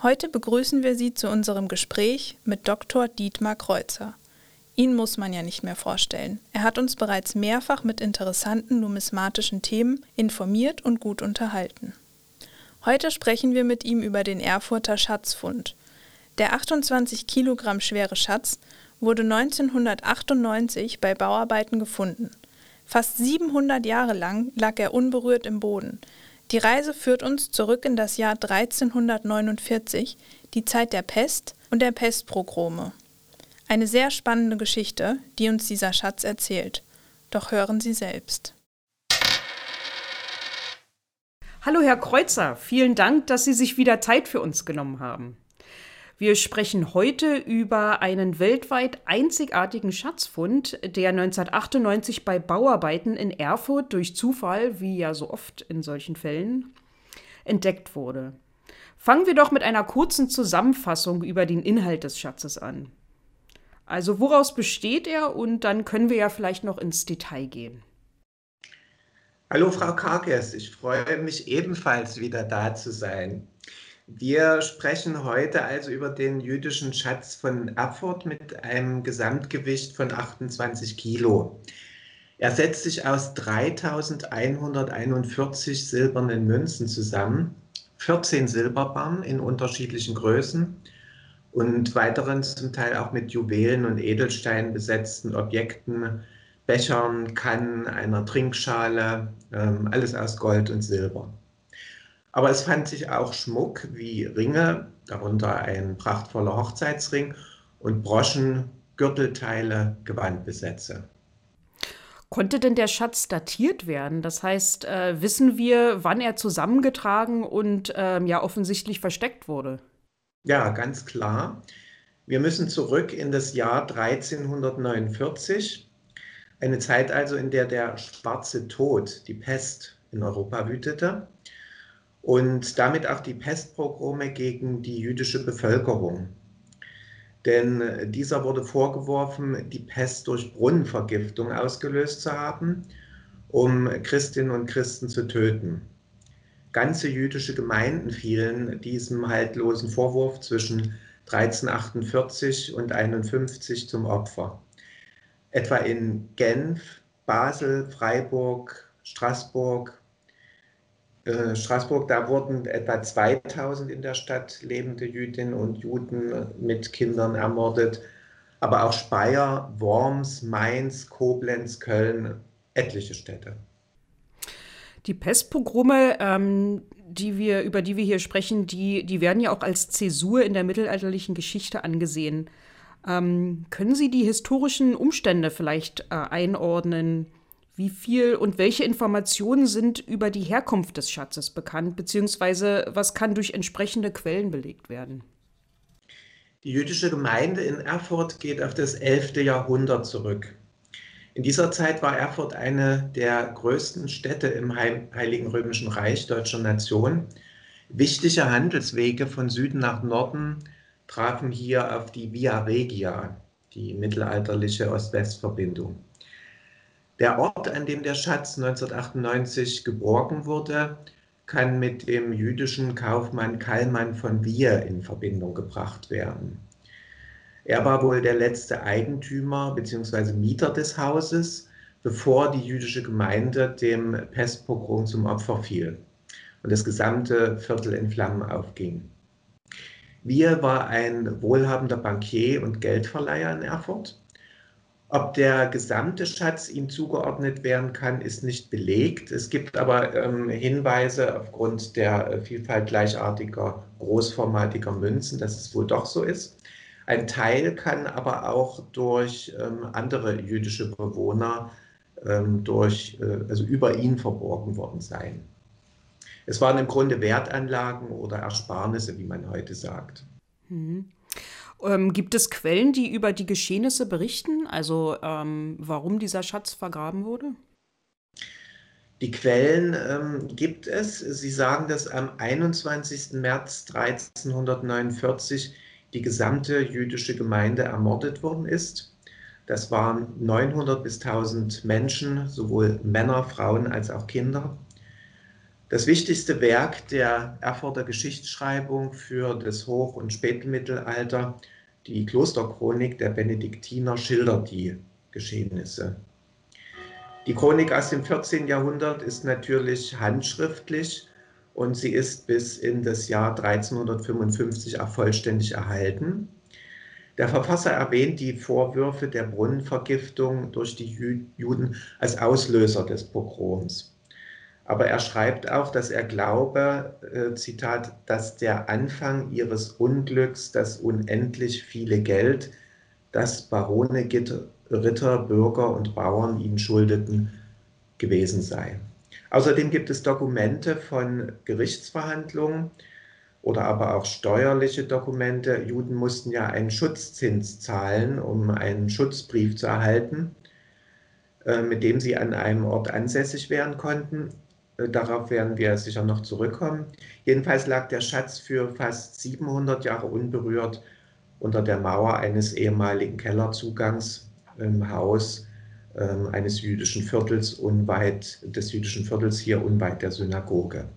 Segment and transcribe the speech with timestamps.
[0.00, 3.08] Heute begrüßen wir Sie zu unserem Gespräch mit Dr.
[3.08, 4.14] Dietmar Kreuzer.
[4.76, 6.38] Ihn muss man ja nicht mehr vorstellen.
[6.52, 11.94] Er hat uns bereits mehrfach mit interessanten numismatischen Themen informiert und gut unterhalten.
[12.84, 15.74] Heute sprechen wir mit ihm über den Erfurter Schatzfund.
[16.38, 18.60] Der 28 Kilogramm schwere Schatz
[19.00, 22.30] wurde 1998 bei Bauarbeiten gefunden.
[22.86, 26.00] Fast 700 Jahre lang lag er unberührt im Boden.
[26.50, 30.16] Die Reise führt uns zurück in das Jahr 1349,
[30.54, 32.92] die Zeit der Pest und der Pestprogrome.
[33.68, 36.84] Eine sehr spannende Geschichte, die uns dieser Schatz erzählt.
[37.30, 38.54] Doch hören Sie selbst.
[41.60, 45.36] Hallo Herr Kreuzer, vielen Dank, dass Sie sich wieder Zeit für uns genommen haben.
[46.20, 54.16] Wir sprechen heute über einen weltweit einzigartigen Schatzfund, der 1998 bei Bauarbeiten in Erfurt durch
[54.16, 56.74] Zufall, wie ja so oft in solchen Fällen,
[57.44, 58.32] entdeckt wurde.
[58.96, 62.90] Fangen wir doch mit einer kurzen Zusammenfassung über den Inhalt des Schatzes an.
[63.86, 67.84] Also woraus besteht er und dann können wir ja vielleicht noch ins Detail gehen.
[69.50, 73.46] Hallo Frau Karkes, ich freue mich ebenfalls wieder da zu sein.
[74.10, 80.96] Wir sprechen heute also über den jüdischen Schatz von Erfurt mit einem Gesamtgewicht von 28
[80.96, 81.60] Kilo.
[82.38, 87.54] Er setzt sich aus 3141 silbernen Münzen zusammen,
[87.98, 90.74] 14 Silberbarren in unterschiedlichen Größen
[91.52, 96.22] und weiteren zum Teil auch mit Juwelen und Edelsteinen besetzten Objekten,
[96.66, 101.30] Bechern, Kannen, einer Trinkschale, ähm, alles aus Gold und Silber.
[102.38, 107.34] Aber es fand sich auch Schmuck wie Ringe, darunter ein prachtvoller Hochzeitsring
[107.80, 111.08] und Broschen, Gürtelteile, Gewandbesätze.
[112.28, 114.22] Konnte denn der Schatz datiert werden?
[114.22, 119.80] Das heißt, äh, wissen wir, wann er zusammengetragen und äh, ja offensichtlich versteckt wurde?
[120.44, 121.62] Ja, ganz klar.
[122.26, 125.90] Wir müssen zurück in das Jahr 1349,
[126.60, 131.26] eine Zeit also, in der der schwarze Tod, die Pest, in Europa wütete
[132.22, 136.28] und damit auch die Pestpogrome gegen die jüdische Bevölkerung.
[137.44, 142.82] Denn äh, dieser wurde vorgeworfen, die Pest durch Brunnenvergiftung ausgelöst zu haben,
[143.48, 145.82] um Christinnen und Christen zu töten.
[146.72, 150.94] Ganze jüdische Gemeinden fielen diesem haltlosen Vorwurf zwischen
[151.32, 154.60] 1348 und 51 zum Opfer.
[155.50, 159.98] Etwa in Genf, Basel, Freiburg, Straßburg,
[161.28, 167.34] äh, Straßburg, da wurden etwa 2000 in der Stadt lebende Jüdinnen und Juden mit Kindern
[167.34, 168.00] ermordet.
[168.60, 172.40] Aber auch Speyer, Worms, Mainz, Koblenz, Köln,
[172.74, 173.56] etliche Städte.
[175.06, 179.60] Die Pestpogrome, ähm, die wir, über die wir hier sprechen, die, die werden ja auch
[179.60, 182.50] als Zäsur in der mittelalterlichen Geschichte angesehen.
[183.06, 187.26] Ähm, können Sie die historischen Umstände vielleicht äh, einordnen?
[187.78, 193.36] Wie viel und welche Informationen sind über die Herkunft des Schatzes bekannt, beziehungsweise was kann
[193.36, 195.22] durch entsprechende Quellen belegt werden?
[196.64, 199.36] Die jüdische Gemeinde in Erfurt geht auf das 11.
[199.36, 200.56] Jahrhundert zurück.
[201.34, 207.26] In dieser Zeit war Erfurt eine der größten Städte im Heiligen Römischen Reich deutscher Nation.
[207.90, 210.64] Wichtige Handelswege von Süden nach Norden
[211.06, 213.40] trafen hier auf die Via Regia,
[213.72, 215.94] die mittelalterliche Ost-West-Verbindung.
[217.18, 220.98] Der Ort, an dem der Schatz 1998 geborgen wurde,
[221.46, 226.60] kann mit dem jüdischen Kaufmann Kallmann von Wier in Verbindung gebracht werden.
[227.64, 230.32] Er war wohl der letzte Eigentümer bzw.
[230.32, 231.68] Mieter des Hauses,
[232.04, 235.98] bevor die jüdische Gemeinde dem Pestpogrom zum Opfer fiel
[236.62, 239.10] und das gesamte Viertel in Flammen aufging.
[240.22, 244.20] Wier war ein wohlhabender Bankier und Geldverleiher in Erfurt
[245.10, 249.32] ob der gesamte Schatz ihm zugeordnet werden kann, ist nicht belegt.
[249.32, 255.86] Es gibt aber ähm, Hinweise aufgrund der äh, Vielfalt gleichartiger, großformatiger Münzen, dass es wohl
[255.86, 256.58] doch so ist.
[257.06, 261.70] Ein Teil kann aber auch durch ähm, andere jüdische Bewohner
[262.26, 265.40] ähm, durch, äh, also über ihn verborgen worden sein.
[266.44, 270.24] Es waren im Grunde Wertanlagen oder Ersparnisse, wie man heute sagt.
[270.68, 271.06] Mhm.
[271.82, 274.66] Ähm, gibt es Quellen, die über die Geschehnisse berichten?
[274.66, 277.52] Also ähm, warum dieser Schatz vergraben wurde?
[279.20, 281.18] Die Quellen ähm, gibt es.
[281.18, 283.32] Sie sagen, dass am 21.
[283.32, 285.74] März 1349
[286.14, 289.14] die gesamte jüdische Gemeinde ermordet worden ist.
[289.66, 294.78] Das waren 900 bis 1000 Menschen, sowohl Männer, Frauen als auch Kinder.
[295.90, 301.58] Das wichtigste Werk der Erfurter Geschichtsschreibung für das Hoch- und Spätmittelalter,
[302.06, 304.98] die Klosterchronik der Benediktiner, schildert die
[305.30, 306.16] Geschehnisse.
[307.46, 308.68] Die Chronik aus dem 14.
[308.68, 311.26] Jahrhundert ist natürlich handschriftlich
[311.72, 316.50] und sie ist bis in das Jahr 1355 auch vollständig erhalten.
[317.38, 324.17] Der Verfasser erwähnt die Vorwürfe der Brunnenvergiftung durch die Juden als Auslöser des Pogroms.
[324.88, 330.96] Aber er schreibt auch, dass er glaube, äh, Zitat, dass der Anfang ihres Unglücks das
[330.96, 332.70] unendlich viele Geld,
[333.30, 334.26] das Barone,
[334.90, 337.52] Ritter, Bürger und Bauern ihnen schuldeten,
[338.16, 338.98] gewesen sei.
[339.50, 342.90] Außerdem gibt es Dokumente von Gerichtsverhandlungen
[343.60, 345.82] oder aber auch steuerliche Dokumente.
[345.82, 350.56] Juden mussten ja einen Schutzzins zahlen, um einen Schutzbrief zu erhalten,
[351.66, 354.54] äh, mit dem sie an einem Ort ansässig werden konnten.
[354.98, 357.06] Äh, darauf werden wir sicher noch zurückkommen.
[357.44, 361.02] Jedenfalls lag der Schatz für fast 700 Jahre unberührt
[361.60, 365.66] unter der Mauer eines ehemaligen Kellerzugangs im Haus
[366.16, 371.08] ähm, eines jüdischen Viertels unweit des jüdischen Viertels hier unweit der Synagoge.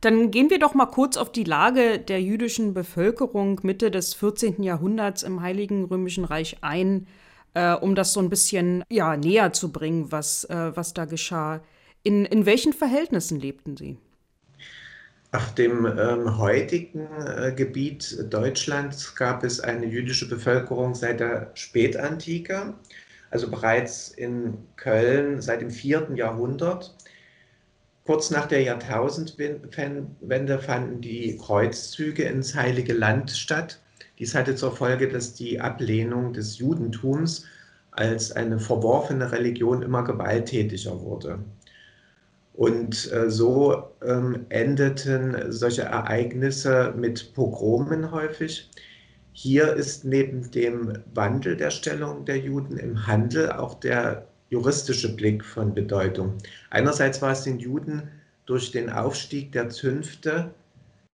[0.00, 4.60] Dann gehen wir doch mal kurz auf die Lage der jüdischen Bevölkerung Mitte des 14.
[4.62, 7.06] Jahrhunderts im Heiligen Römischen Reich ein,
[7.54, 11.60] äh, um das so ein bisschen ja, näher zu bringen, was, äh, was da geschah.
[12.04, 13.96] In, in welchen Verhältnissen lebten Sie?
[15.30, 22.74] Auf dem ähm, heutigen äh, Gebiet Deutschlands gab es eine jüdische Bevölkerung seit der Spätantike,
[23.30, 26.08] also bereits in Köln seit dem 4.
[26.16, 26.94] Jahrhundert.
[28.04, 33.80] Kurz nach der Jahrtausendwende fanden die Kreuzzüge ins Heilige Land statt.
[34.18, 37.46] Dies hatte zur Folge, dass die Ablehnung des Judentums
[37.92, 41.38] als eine verworfene Religion immer gewalttätiger wurde.
[42.54, 48.68] Und äh, so ähm, endeten solche Ereignisse mit Pogromen häufig.
[49.32, 55.42] Hier ist neben dem Wandel der Stellung der Juden im Handel auch der juristische Blick
[55.42, 56.34] von Bedeutung.
[56.68, 58.02] Einerseits war es den Juden
[58.44, 60.50] durch den Aufstieg der Zünfte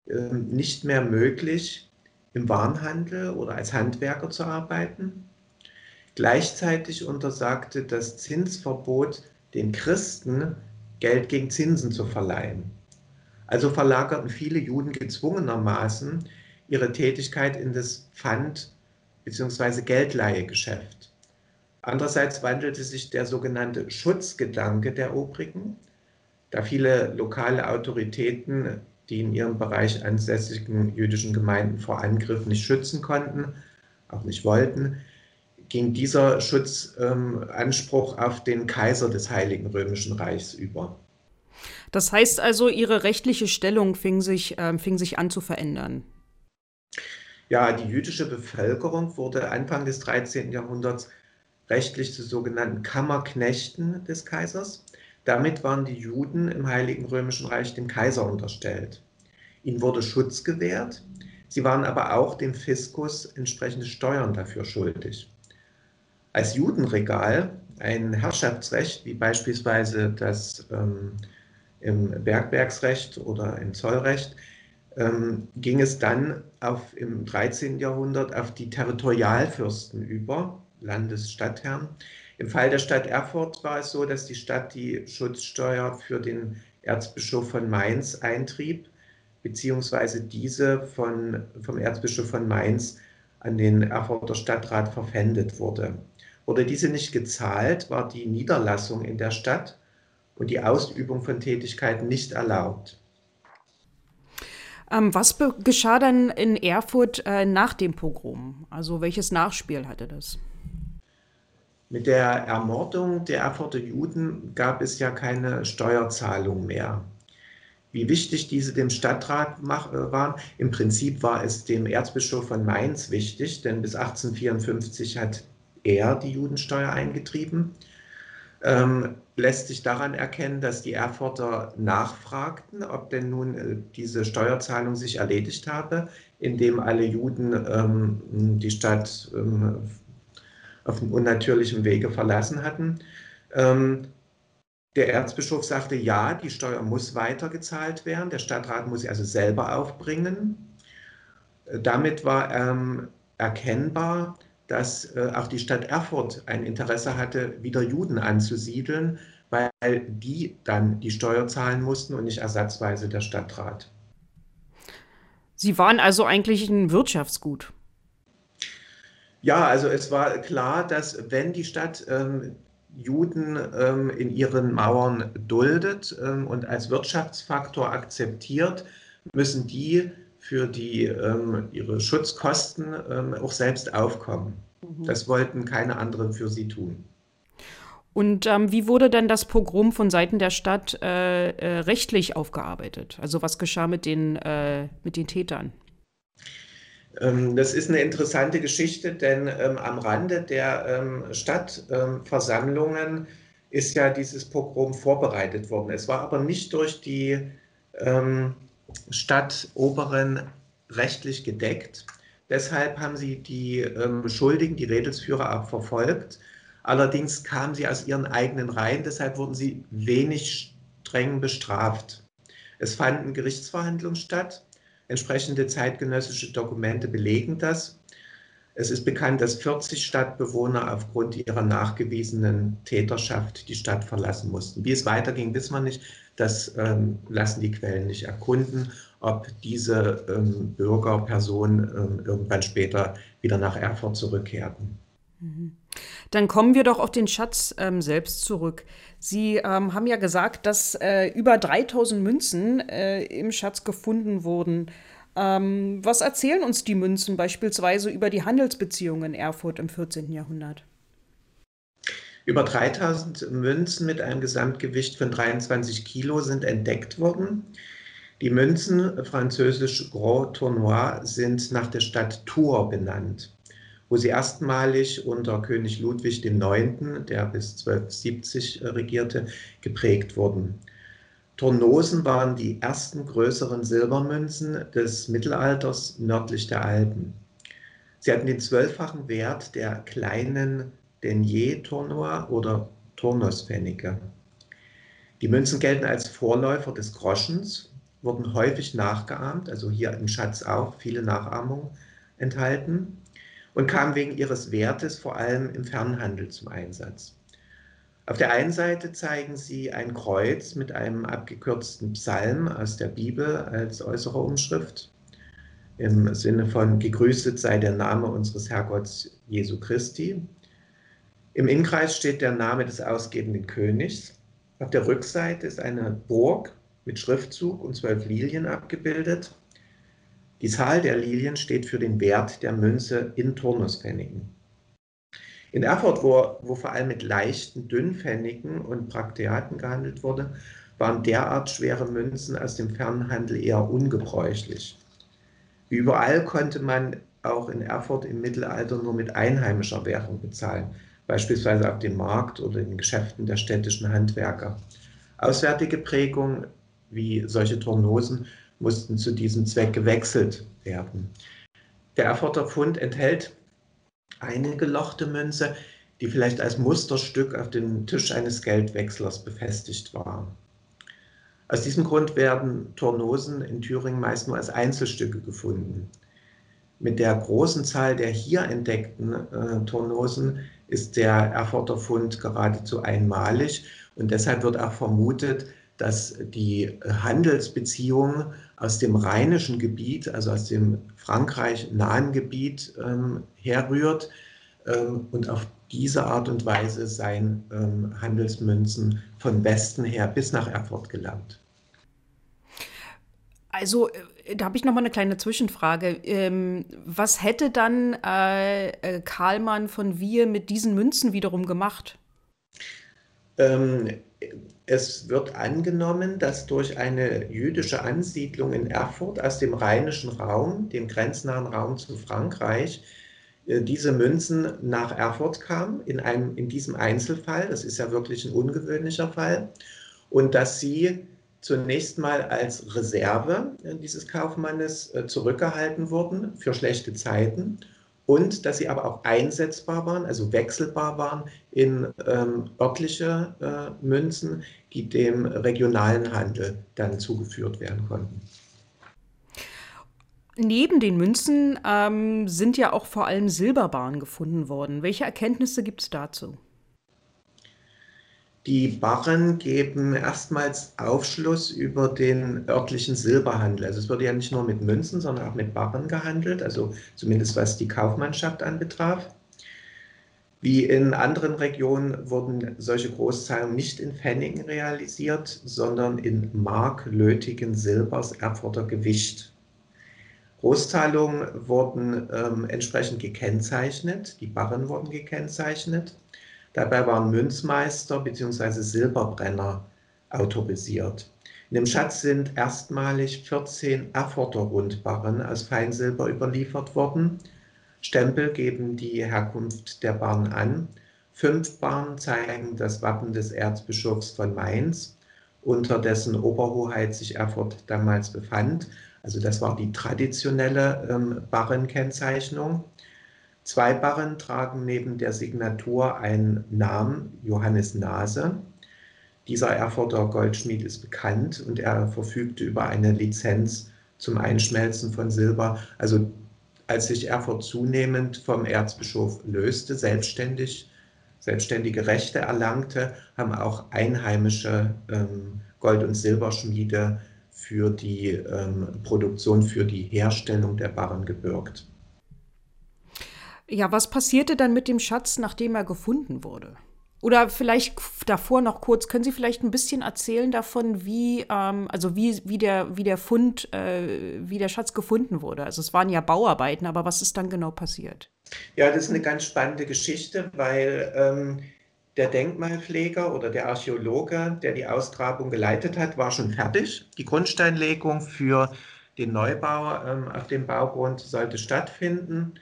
[0.07, 1.87] äh, nicht mehr möglich,
[2.33, 5.27] im Warenhandel oder als Handwerker zu arbeiten.
[6.15, 9.23] Gleichzeitig untersagte das Zinsverbot
[9.53, 10.55] den Christen
[10.99, 12.71] Geld gegen Zinsen zu verleihen.
[13.47, 16.27] Also verlagerten viele Juden gezwungenermaßen
[16.67, 18.71] ihre Tätigkeit in das Pfand-
[19.23, 19.81] bzw.
[19.81, 21.11] Geldleihegeschäft.
[21.81, 25.77] Andererseits wandelte sich der sogenannte Schutzgedanke der Obrigen,
[26.51, 33.01] da viele lokale Autoritäten die in ihrem Bereich ansässigen jüdischen Gemeinden vor Angriff nicht schützen
[33.01, 33.53] konnten,
[34.09, 34.97] auch nicht wollten,
[35.69, 40.99] ging dieser Schutzanspruch ähm, auf den Kaiser des Heiligen Römischen Reichs über.
[41.91, 46.03] Das heißt also, ihre rechtliche Stellung fing sich, äh, fing sich an zu verändern.
[47.49, 50.51] Ja, die jüdische Bevölkerung wurde Anfang des 13.
[50.51, 51.09] Jahrhunderts
[51.69, 54.83] rechtlich zu sogenannten Kammerknechten des Kaisers.
[55.23, 59.01] Damit waren die Juden im Heiligen Römischen Reich dem Kaiser unterstellt.
[59.63, 61.03] Ihnen wurde Schutz gewährt,
[61.49, 65.29] sie waren aber auch dem Fiskus entsprechende Steuern dafür schuldig.
[66.33, 71.13] Als Judenregal ein Herrschaftsrecht, wie beispielsweise das ähm,
[71.79, 74.35] im Bergwerksrecht oder im Zollrecht,
[74.97, 77.79] ähm, ging es dann auf, im 13.
[77.79, 81.87] Jahrhundert auf die Territorialfürsten über, Landesstadtherren.
[82.39, 86.57] Im Fall der Stadt Erfurt war es so, dass die Stadt die Schutzsteuer für den
[86.83, 88.89] Erzbischof von Mainz eintrieb,
[89.43, 92.97] beziehungsweise diese von, vom Erzbischof von Mainz
[93.39, 95.95] an den Erfurter Stadtrat verpfändet wurde.
[96.47, 99.77] Wurde diese nicht gezahlt, war die Niederlassung in der Stadt
[100.35, 102.97] und die Ausübung von Tätigkeiten nicht erlaubt.
[104.89, 108.65] Ähm, was geschah dann in Erfurt äh, nach dem Pogrom?
[108.69, 110.39] Also welches Nachspiel hatte das?
[111.89, 117.03] Mit der Ermordung der Erfurter Juden gab es ja keine Steuerzahlung mehr.
[117.91, 123.11] Wie wichtig diese dem Stadtrat äh, waren, im Prinzip war es dem Erzbischof von Mainz
[123.11, 125.43] wichtig, denn bis 1854 hat
[125.87, 127.71] er die Judensteuer eingetrieben.
[128.63, 134.95] Ähm, lässt sich daran erkennen, dass die Erfurter nachfragten, ob denn nun äh, diese Steuerzahlung
[134.95, 138.21] sich erledigt habe, indem alle Juden ähm,
[138.59, 139.89] die Stadt ähm,
[140.85, 142.99] auf unnatürlichem Wege verlassen hatten.
[143.53, 144.07] Ähm,
[144.95, 149.77] der Erzbischof sagte, ja, die Steuer muss weitergezahlt werden, der Stadtrat muss sie also selber
[149.77, 150.57] aufbringen.
[151.65, 157.81] Äh, damit war ähm, erkennbar, dass äh, auch die Stadt Erfurt ein Interesse hatte, wieder
[157.81, 159.19] Juden anzusiedeln,
[159.49, 159.71] weil
[160.07, 163.89] die dann die Steuer zahlen mussten und nicht ersatzweise der Stadtrat.
[165.55, 167.71] Sie waren also eigentlich ein Wirtschaftsgut.
[169.41, 172.55] Ja, also es war klar, dass wenn die Stadt ähm,
[172.95, 178.85] Juden ähm, in ihren Mauern duldet ähm, und als Wirtschaftsfaktor akzeptiert,
[179.33, 180.11] müssen die
[180.47, 184.53] für die, ähm, ihre Schutzkosten ähm, auch selbst aufkommen.
[184.81, 185.03] Mhm.
[185.03, 187.03] Das wollten keine anderen für sie tun.
[188.13, 193.17] Und ähm, wie wurde denn das Pogrom von Seiten der Stadt äh, äh, rechtlich aufgearbeitet?
[193.21, 195.73] Also was geschah mit den, äh, mit den Tätern?
[197.19, 203.27] Ähm, das ist eine interessante Geschichte, denn ähm, am Rande der ähm, Stadtversammlungen
[203.69, 205.91] ist ja dieses Pogrom vorbereitet worden.
[205.91, 207.51] Es war aber nicht durch die
[209.09, 210.49] Stadtoberen
[210.89, 212.05] rechtlich gedeckt.
[212.49, 213.85] Deshalb haben sie die
[214.27, 216.39] Schuldigen, die Redelsführer, abverfolgt.
[216.83, 222.23] Allerdings kamen sie aus ihren eigenen Reihen, deshalb wurden sie wenig streng bestraft.
[222.79, 224.65] Es fanden Gerichtsverhandlungen statt
[225.09, 227.97] Entsprechende zeitgenössische Dokumente belegen das.
[228.79, 234.85] Es ist bekannt, dass 40 Stadtbewohner aufgrund ihrer nachgewiesenen Täterschaft die Stadt verlassen mussten.
[234.85, 236.03] Wie es weiterging, wissen wir nicht.
[236.35, 243.15] Das ähm, lassen die Quellen nicht erkunden, ob diese ähm, Bürger, Personen ähm, irgendwann später
[243.41, 244.99] wieder nach Erfurt zurückkehrten.
[245.39, 245.75] Mhm.
[246.29, 248.85] Dann kommen wir doch auf den Schatz ähm, selbst zurück.
[249.17, 254.91] Sie ähm, haben ja gesagt, dass äh, über 3000 Münzen äh, im Schatz gefunden wurden.
[255.37, 260.31] Ähm, was erzählen uns die Münzen beispielsweise über die Handelsbeziehungen in Erfurt im 14.
[260.31, 260.83] Jahrhundert?
[262.45, 267.65] Über 3000 Münzen mit einem Gesamtgewicht von 23 Kilo sind entdeckt worden.
[268.41, 273.51] Die Münzen, französisch Gros Tournois, sind nach der Stadt Tours benannt
[274.09, 279.47] wo sie erstmalig unter König Ludwig IX., der bis 1270 regierte,
[279.81, 280.75] geprägt wurden.
[281.57, 287.33] Tornosen waren die ersten größeren Silbermünzen des Mittelalters nördlich der Alpen.
[288.19, 290.91] Sie hatten den zwölffachen Wert der kleinen
[291.23, 294.19] Denier-Tournois oder Turnusspfennige.
[295.41, 300.99] Die Münzen gelten als Vorläufer des Groschens, wurden häufig nachgeahmt, also hier im Schatz auch
[300.99, 301.89] viele Nachahmungen
[302.37, 303.17] enthalten
[303.73, 307.36] und kamen wegen ihres Wertes vor allem im Fernhandel zum Einsatz.
[308.27, 313.55] Auf der einen Seite zeigen sie ein Kreuz mit einem abgekürzten Psalm aus der Bibel
[313.55, 315.11] als äußere Umschrift
[315.97, 320.41] im Sinne von Gegrüßet sei der Name unseres Herrgotts Jesu Christi.
[321.55, 324.37] Im Innkreis steht der Name des ausgebenden Königs.
[324.79, 326.71] Auf der Rückseite ist eine Burg
[327.05, 329.55] mit Schriftzug und zwölf Lilien abgebildet.
[330.61, 334.56] Die Zahl der Lilien steht für den Wert der Münze in Turnuspfennigen.
[335.77, 340.49] In Erfurt, wo, wo vor allem mit leichten Dünnpfennigen und Prakteaten gehandelt wurde,
[340.97, 344.97] waren derart schwere Münzen aus dem Fernhandel eher ungebräuchlich.
[345.89, 350.87] Wie überall konnte man auch in Erfurt im Mittelalter nur mit einheimischer Währung bezahlen,
[351.27, 354.77] beispielsweise auf dem Markt oder in Geschäften der städtischen Handwerker.
[355.37, 356.65] Auswärtige Prägungen
[357.11, 358.47] wie solche Tornosen
[358.79, 361.29] mussten zu diesem Zweck gewechselt werden.
[362.17, 363.55] Der Erfurter Fund enthält
[364.39, 365.75] eine gelochte Münze,
[366.21, 370.55] die vielleicht als Musterstück auf dem Tisch eines Geldwechslers befestigt war.
[371.69, 376.09] Aus diesem Grund werden Tornosen in Thüringen meist nur als Einzelstücke gefunden.
[376.99, 383.85] Mit der großen Zahl der hier entdeckten äh, Tornosen ist der Erfurter Fund geradezu einmalig
[384.15, 385.67] und deshalb wird auch vermutet,
[385.97, 394.29] dass die Handelsbeziehungen aus dem rheinischen Gebiet, also aus dem Frankreich nahen Gebiet ähm, herrührt
[394.85, 400.67] ähm, und auf diese Art und Weise seien ähm, Handelsmünzen von Westen her bis nach
[400.67, 401.59] Erfurt gelangt.
[403.69, 404.09] Also,
[404.45, 406.19] äh, da habe ich noch mal eine kleine Zwischenfrage.
[406.23, 412.17] Ähm, was hätte dann äh, äh Karlmann von Wir mit diesen Münzen wiederum gemacht?
[413.57, 414.19] Ähm,
[414.85, 421.07] es wird angenommen, dass durch eine jüdische Ansiedlung in Erfurt aus dem rheinischen Raum, dem
[421.07, 423.03] grenznahen Raum zu Frankreich,
[423.65, 428.45] äh, diese Münzen nach Erfurt kamen, in, einem, in diesem Einzelfall, das ist ja wirklich
[428.45, 429.69] ein ungewöhnlicher Fall,
[430.29, 431.25] und dass sie
[431.61, 437.79] zunächst mal als Reserve dieses Kaufmannes äh, zurückgehalten wurden für schlechte Zeiten
[438.27, 444.63] und dass sie aber auch einsetzbar waren, also wechselbar waren in ähm, örtliche äh, Münzen,
[444.93, 448.41] die dem regionalen Handel dann zugeführt werden konnten.
[450.57, 455.03] Neben den Münzen ähm, sind ja auch vor allem Silberbahnen gefunden worden.
[455.03, 456.57] Welche Erkenntnisse gibt es dazu?
[458.67, 463.85] Die Barren geben erstmals Aufschluss über den örtlichen Silberhandel.
[463.85, 467.55] Also es wurde ja nicht nur mit Münzen, sondern auch mit Barren gehandelt, also zumindest
[467.55, 469.33] was die Kaufmannschaft anbetraf.
[470.59, 478.33] Wie in anderen Regionen wurden solche Großzahlungen nicht in Pfennigen realisiert, sondern in marklötigen Silbers
[478.33, 479.53] Erfurter Gewicht.
[480.59, 486.17] Großzahlungen wurden ähm, entsprechend gekennzeichnet, die Barren wurden gekennzeichnet.
[486.77, 488.69] Dabei waren Münzmeister bzw.
[488.83, 489.83] Silberbrenner
[490.29, 491.27] autorisiert.
[491.71, 497.39] In dem Schatz sind erstmalig 14 Erfurter Rundbarren aus Feinsilber überliefert worden.
[498.01, 500.87] Stempel geben die Herkunft der Barren an.
[501.33, 505.17] Fünf Barren zeigen das Wappen des Erzbischofs von Mainz,
[505.63, 508.87] unter dessen Oberhoheit sich Erfurt damals befand.
[509.23, 512.83] Also das war die traditionelle ähm, Barrenkennzeichnung.
[513.67, 518.55] Zwei Barren tragen neben der Signatur einen Namen, Johannes Nase.
[519.49, 525.79] Dieser Erfurter Goldschmied ist bekannt und er verfügte über eine Lizenz zum Einschmelzen von Silber.
[525.97, 526.31] Also
[526.87, 530.89] als sich Erfurt zunehmend vom Erzbischof löste, selbstständig,
[531.41, 537.19] selbstständige Rechte erlangte, haben auch einheimische ähm, Gold- und Silberschmiede
[537.51, 541.85] für die ähm, Produktion, für die Herstellung der Barren gebürgt.
[543.69, 546.77] Ja, was passierte dann mit dem Schatz, nachdem er gefunden wurde?
[547.21, 552.15] Oder vielleicht davor noch kurz, können Sie vielleicht ein bisschen erzählen davon, wie, ähm, also
[552.15, 555.63] wie, wie, der, wie der Fund, äh, wie der Schatz gefunden wurde?
[555.63, 558.29] Also es waren ja Bauarbeiten, aber was ist dann genau passiert?
[558.75, 561.59] Ja, das ist eine ganz spannende Geschichte, weil ähm,
[562.17, 567.09] der Denkmalpfleger oder der Archäologe, der die Austrabung geleitet hat, war schon fertig.
[567.17, 568.71] Die Grundsteinlegung für
[569.17, 572.59] den Neubau ähm, auf dem Baugrund sollte stattfinden.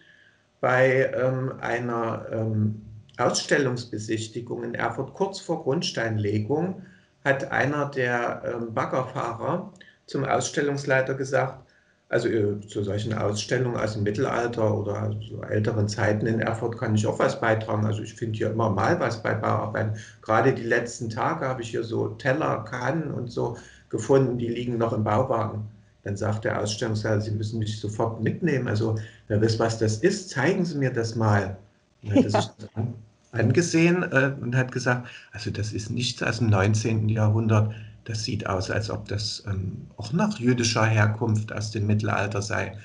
[0.65, 2.81] Bei ähm, einer ähm,
[3.19, 6.81] Ausstellungsbesichtigung in Erfurt kurz vor Grundsteinlegung
[7.23, 9.71] hat einer der ähm, Baggerfahrer
[10.07, 11.63] zum Ausstellungsleiter gesagt,
[12.09, 16.95] also äh, zu solchen Ausstellungen aus dem Mittelalter oder so älteren Zeiten in Erfurt kann
[16.95, 17.85] ich auch was beitragen.
[17.85, 19.99] Also ich finde hier immer mal was bei Bauarbeiten.
[20.23, 23.55] Gerade die letzten Tage habe ich hier so Teller, Kannen und so
[23.89, 25.67] gefunden, die liegen noch im Bauwagen.
[26.05, 28.67] Dann sagt der Ausstellungsleiter, Sie müssen mich sofort mitnehmen.
[28.67, 28.95] Also
[29.27, 31.57] wer weiß, was das ist, zeigen Sie mir das mal.
[32.03, 32.69] Dann hat sich das
[33.31, 37.09] angesehen äh, und hat gesagt, also das ist nichts aus dem 19.
[37.09, 37.73] Jahrhundert.
[38.05, 42.77] Das sieht aus, als ob das ähm, auch nach jüdischer Herkunft aus dem Mittelalter sei.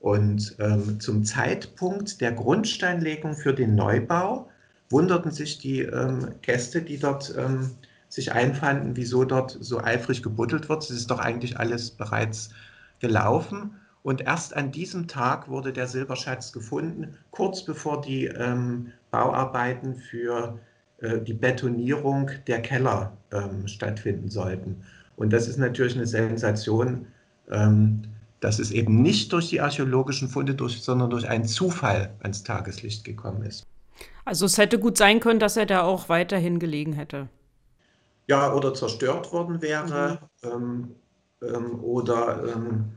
[0.00, 4.48] Und ähm, zum Zeitpunkt der Grundsteinlegung für den Neubau
[4.90, 7.70] wunderten sich die ähm, Gäste, die dort ähm,
[8.08, 10.82] sich einfanden, wieso dort so eifrig gebuddelt wird.
[10.82, 12.50] Es ist doch eigentlich alles bereits
[13.00, 13.72] gelaufen.
[14.08, 20.58] Und erst an diesem Tag wurde der Silberschatz gefunden, kurz bevor die ähm, Bauarbeiten für
[21.02, 24.82] äh, die Betonierung der Keller ähm, stattfinden sollten.
[25.16, 27.06] Und das ist natürlich eine Sensation,
[27.50, 28.00] ähm,
[28.40, 33.04] dass es eben nicht durch die archäologischen Funde, durch, sondern durch einen Zufall ans Tageslicht
[33.04, 33.66] gekommen ist.
[34.24, 37.28] Also es hätte gut sein können, dass er da auch weiterhin gelegen hätte.
[38.26, 40.48] Ja, oder zerstört worden wäre mhm.
[40.50, 40.94] ähm,
[41.42, 42.92] ähm oder ähm,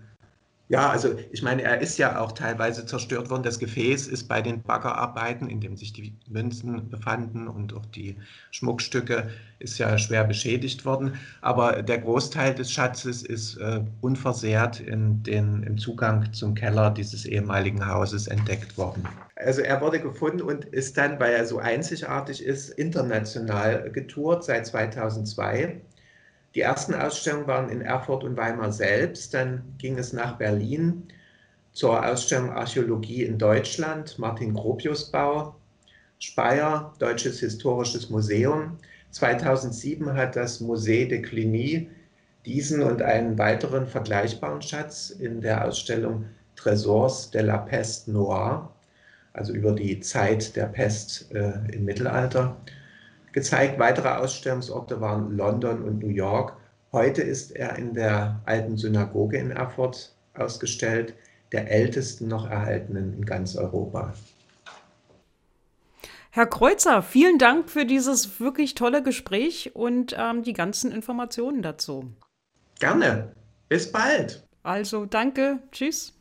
[0.71, 3.43] ja, also ich meine, er ist ja auch teilweise zerstört worden.
[3.43, 8.15] Das Gefäß ist bei den Baggerarbeiten, in dem sich die Münzen befanden und auch die
[8.51, 9.29] Schmuckstücke,
[9.59, 11.19] ist ja schwer beschädigt worden.
[11.41, 17.25] Aber der Großteil des Schatzes ist äh, unversehrt in den, im Zugang zum Keller dieses
[17.25, 19.05] ehemaligen Hauses entdeckt worden.
[19.35, 24.65] Also er wurde gefunden und ist dann, weil er so einzigartig ist, international getourt seit
[24.67, 25.81] 2002
[26.55, 29.33] die ersten Ausstellungen waren in Erfurt und Weimar selbst.
[29.33, 31.07] Dann ging es nach Berlin
[31.71, 35.55] zur Ausstellung Archäologie in Deutschland, Martin Gropius Bau,
[36.19, 38.77] Speyer, Deutsches Historisches Museum.
[39.11, 41.89] 2007 hat das Musée de Cluny
[42.45, 46.25] diesen und einen weiteren vergleichbaren Schatz in der Ausstellung
[46.57, 48.69] Trésors de la Peste Noire,
[49.33, 52.57] also über die Zeit der Pest äh, im Mittelalter,
[53.33, 53.79] gezeigt.
[53.79, 56.57] Weitere Ausstellungsorte waren London und New York.
[56.91, 61.13] Heute ist er in der alten Synagoge in Erfurt ausgestellt,
[61.51, 64.13] der ältesten noch erhaltenen in ganz Europa.
[66.33, 72.13] Herr Kreuzer, vielen Dank für dieses wirklich tolle Gespräch und ähm, die ganzen Informationen dazu.
[72.79, 73.33] Gerne.
[73.67, 74.47] Bis bald.
[74.63, 75.59] Also danke.
[75.71, 76.13] Tschüss.